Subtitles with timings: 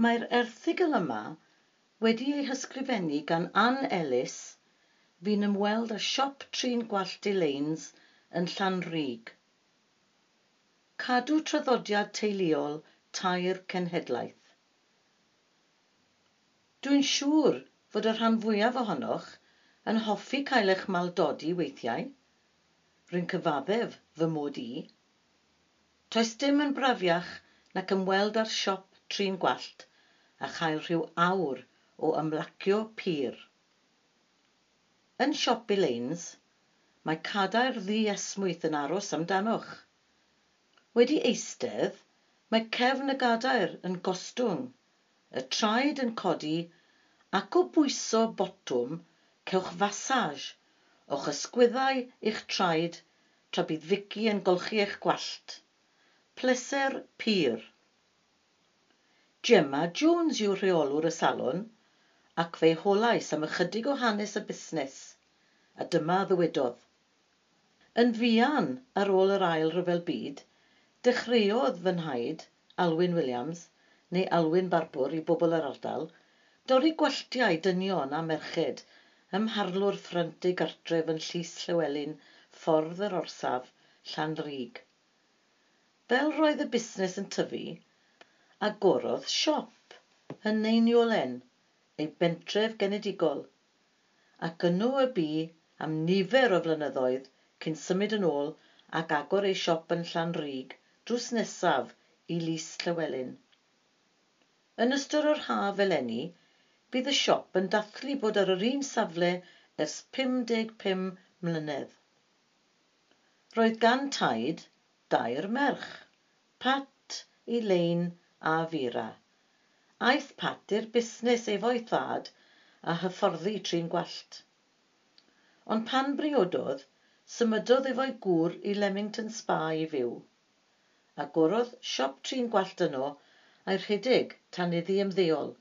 [0.00, 1.22] Mae'r erthigol yma
[2.04, 4.36] wedi ei hysgrifennu gan Ann Ellis
[5.26, 7.84] fi'n ymweld â siop trin gwallt Elaine's
[8.40, 9.32] yn Llanrug.
[11.04, 12.78] Cadw traddodiad teuluol
[13.18, 14.54] tair cenhedlaeth.
[16.86, 17.60] Dwi'n siŵr
[17.94, 19.28] fod y rhan fwyaf ohonoch
[19.92, 22.08] yn hoffi cael eich maldodi weithiau.
[23.12, 24.70] Rwy'n cyfaddef fy mod i.
[26.08, 27.34] Toes dim yn brafiach
[27.76, 29.86] nac ymweld â'r siop trin gwallt
[30.46, 31.64] a chael rhyw awr
[32.06, 33.34] o ymlacio pyr.
[35.26, 36.24] Yn siop Elein's,
[37.08, 39.68] mae cadair ddi-esmwyth yn aros amdanoch.
[40.98, 42.00] Wedi eistedd,
[42.54, 44.64] mae cefn y gadair yn gostwng,
[45.38, 46.56] y traed yn codi
[47.38, 48.98] ac o bwyso botwm
[49.52, 50.48] cewch fasaj
[51.16, 52.98] o'ch ysgwyddau eich traed
[53.52, 55.56] tra bydd Vicky yn golchi eich gwallt.
[56.40, 57.64] Pleser pyr.
[59.48, 61.62] Gemma Jones yw rheolwr y salon
[62.42, 64.98] ac fe holais am ychydig o hanes y busnes,
[65.82, 66.84] a dyma ddywedodd.
[68.02, 68.68] Yn fuan
[69.02, 70.44] ar ôl yr ail ryfel byd,
[71.08, 72.46] dechreuodd fy nhaid,
[72.86, 73.64] Alwyn Williams,
[74.16, 76.06] neu Alwyn Barbwr i bobl yr ardal,
[76.70, 78.86] dorri gwelltiau dynion a merched
[79.38, 82.14] ym mharlwr ffrynt ei gartref yn Llys Llywelyn,
[82.62, 83.74] ffordd yr orsaf,
[84.14, 84.84] Llanrug.
[86.14, 87.66] Fel roedd y busnes yn tyfu,
[88.66, 89.94] agorodd siop
[90.48, 91.32] yn Neiniolen,
[92.02, 93.40] ei bentref genedigol,
[94.48, 95.24] ac yno y bu
[95.86, 97.26] am nifer o flynyddoedd
[97.64, 98.52] cyn symud yn ôl
[99.00, 100.76] ac agor ei siop yn Llanrug
[101.10, 101.90] drws nesaf
[102.34, 103.34] i Lys Llywelyn.
[104.86, 106.22] Yn ystod o'r haf eleni,
[106.94, 109.34] bydd y siop yn dathlu bod ar yr un safle
[109.86, 111.10] ers 55
[111.48, 111.98] mlynedd.
[113.58, 114.66] Roedd gan Taid
[115.16, 115.88] dair merch,
[116.62, 117.24] Pat,
[117.58, 118.12] Elaine
[118.50, 119.08] a Fira.
[120.10, 122.30] Aeth Pat i'r busnes efo'i thad
[122.92, 124.38] a hyfforddi trin gwallt.
[125.74, 126.82] Ond pan briododd,
[127.34, 130.10] symudodd efo'i gŵr i Leamington Spa i fyw.
[131.24, 135.54] Agorodd siop trin gwallt yno a'i rhedeg tan iddi ymddeol.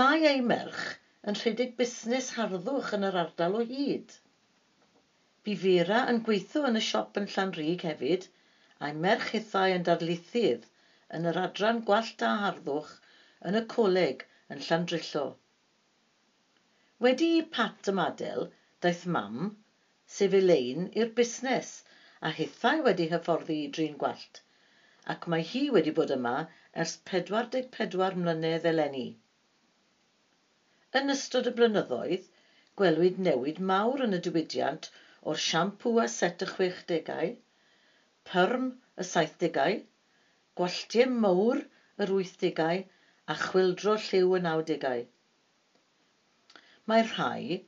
[0.00, 0.86] Mae ei merch
[1.28, 4.16] yn rhedeg busnes harddwch yn yr ardal o hyd.
[5.44, 8.26] Bu Fera yn gweithio yn y siop yn Llanrug hefyd,
[8.80, 10.68] a'i merch hithau yn darlithydd
[11.16, 12.90] yn yr Adran Gwallt a Harddwch
[13.50, 14.24] yn y coleg
[14.54, 15.22] yn Llandrillo.
[17.04, 18.48] Wedi i Pat ymadael,
[18.84, 19.48] daeth mam,
[20.16, 21.72] sef Elaine, i'r busnes
[22.20, 24.42] a hithau wedi hyfforddi i drin gwallt,
[25.14, 26.34] ac mae hi wedi bod yma
[26.84, 29.06] ers 44 mlynedd eleni.
[31.00, 32.26] Yn ystod y blynyddoedd,
[32.80, 34.90] gwelwyd newid mawr yn y diwydiant
[35.30, 37.36] o'r siampw a set y 60au,
[38.32, 38.72] pyrm
[39.04, 39.80] y 70au
[40.60, 41.64] gwalltiau mawr
[42.04, 42.84] yr wythdegau
[43.34, 45.02] a chwildro lliw y nawdegau.
[46.90, 47.58] Mae rhai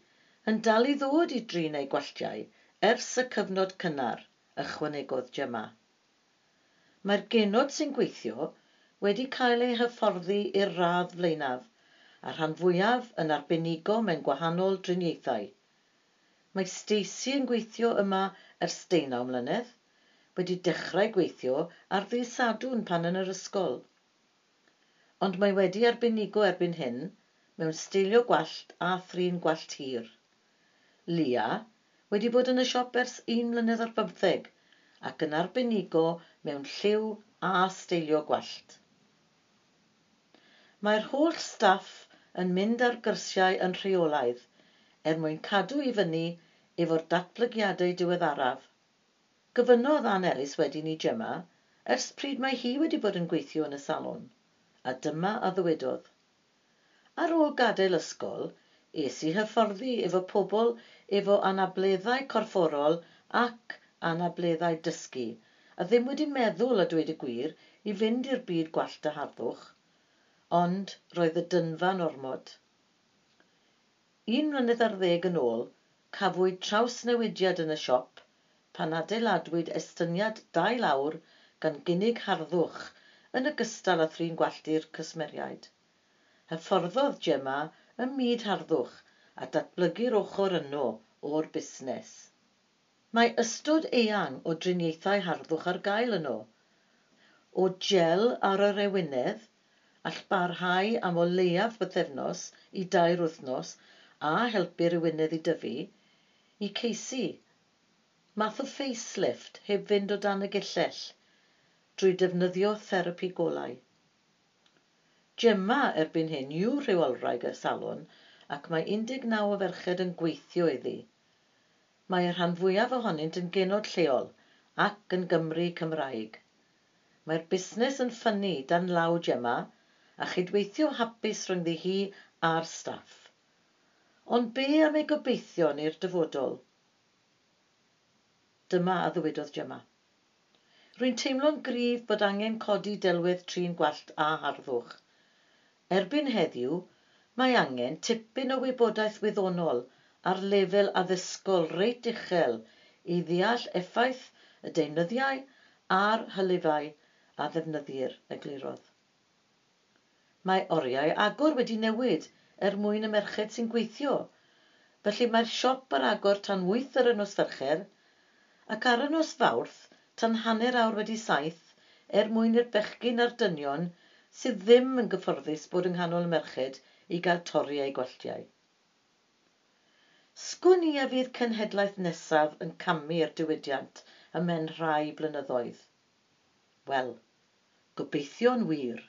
[0.53, 2.45] yn dal i ddod i drin eu gwalltiau
[2.91, 4.23] ers y cyfnod cynnar,
[4.65, 5.65] ychwanegodd Gemma.
[7.09, 8.49] Mae'r genod sy'n gweithio
[9.07, 11.69] wedi cael eu hyfforddi i'r radd flaenaf
[12.31, 15.47] a rhan fwyaf yn arbenigo mewn gwahanol driniaethau.
[16.57, 18.23] Mae Stacey yn gweithio yma
[18.67, 19.71] ers deunaw mlynedd
[20.41, 21.63] wedi dechrau gweithio
[21.99, 23.81] ar ddydd Sadwrn pan yn yr ysgol,
[25.27, 27.01] ond mae wedi arbenigo erbyn hyn
[27.63, 30.07] mewn steilio gwallt a thrin gwallt hir.
[31.17, 31.49] Lia
[32.15, 34.49] wedi bod yn y siop ers un mlynedd ar bymtheg
[35.11, 36.05] ac yn arbenigo
[36.49, 37.11] mewn lliw
[37.51, 38.79] a steilio gwallt.
[40.87, 41.93] Mae'r holl staff
[42.45, 44.43] yn mynd ar gyrsiau yn rheolaidd
[45.13, 46.27] er mwyn cadw i fyny
[46.87, 48.70] efo'r datblygiadau diweddaraf
[49.59, 51.31] Gofynnodd Ann Ellis wedyn i Gemma
[51.93, 54.21] ers pryd mae hi wedi bod yn gweithio yn y salon,
[54.91, 56.05] a dyma a ddywedodd.
[57.25, 58.45] Ar ôl gadael ysgol,
[59.07, 60.71] es i hyfforddi efo pobl
[61.21, 63.01] efo anableddau corfforol
[63.43, 63.77] ac
[64.13, 65.27] anableddau dysgu,
[65.81, 69.67] a ddim wedi meddwl a dweud y gwir i fynd i'r byd gwallt a harddwch,
[70.63, 72.55] ond roedd y dynfa'n ormod.
[74.39, 75.71] Un mlynedd ar ddeg yn ôl,
[76.21, 78.20] cafwyd trawsnewidiad yn y siop
[78.81, 81.17] pan adeiladwyd estyniad dau lawr
[81.65, 82.77] gan gynnig harddwch
[83.41, 85.67] yn ogystal â thrin gwalltu'r cysmeriaid.
[86.53, 87.57] Hyfforddodd Gemma
[88.05, 88.95] ym myd harddwch
[89.45, 90.87] a datblygu'r ochr yno
[91.33, 92.15] o'r busnes.
[93.19, 96.35] Mae ystod eang o driniaethau harddwch ar gael yno.
[97.65, 99.45] O gel ar yr ewynydd,
[100.09, 102.49] all barhau am o leiaf bythefnos
[102.85, 103.77] i dair wythnos
[104.33, 105.77] a helpu'r ewynydd i dyfu,
[106.65, 107.25] i ceisi
[108.41, 110.99] Math o facelift heb fynd o dan y gillell
[112.01, 113.73] drwy defnyddio therapi golau.
[115.43, 118.07] Gemma erbyn hyn yw rheolwraig y salon
[118.57, 120.95] ac mae 19 o ferched yn gweithio iddi.
[122.15, 124.31] Mae y rhan fwyaf ohonynt yn genod lleol
[124.87, 126.41] ac yn Gymru Cymraeg.
[127.27, 129.57] Mae'r busnes yn ffynnu dan law Gemma
[130.25, 131.99] a chydweithio hapus rhyngddi hi
[132.55, 133.21] a'r staff.
[134.39, 136.61] Ond be am ei gobeithio i'r dyfodol?
[138.73, 139.77] Dyma a ddywedodd Gemma.
[140.99, 144.93] Rwy'n teimlo'n gryf bod angen codi delwedd trin gwallt a harddwch.
[145.97, 146.77] Erbyn heddiw,
[147.41, 149.83] mae angen tipyn o wybodaeth wyddonol
[150.33, 152.57] ar lefel addysgol reit uchel
[153.17, 154.23] i ddeall effaith
[154.69, 155.43] y deunyddiau
[155.99, 156.91] a'r hylifau
[157.45, 158.83] a ddefnyddir, eglurodd.
[160.49, 162.31] Mae oriau agor wedi newid
[162.69, 164.19] er mwyn y merched sy'n gweithio,
[165.09, 167.89] felly mae'r siop ar agor tan 8 yr nos Fercher
[168.77, 169.79] ac ar y nos Fawrth
[170.23, 171.63] tan hanner awr wedi saith
[172.21, 173.89] er mwyn i'r bechgyn a'r dynion
[174.41, 176.79] sydd ddim yn gyfforddus bod yng nghanol merched
[177.17, 178.45] i gael torri eu gwelltiau.
[180.45, 184.05] Sgwn i a fydd cenhedlaeth nesaf yn camu'r diwydiant
[184.41, 185.81] ymhen rhai blynyddoedd.
[186.93, 187.11] Wel,
[188.01, 189.03] gobeithio'n wir.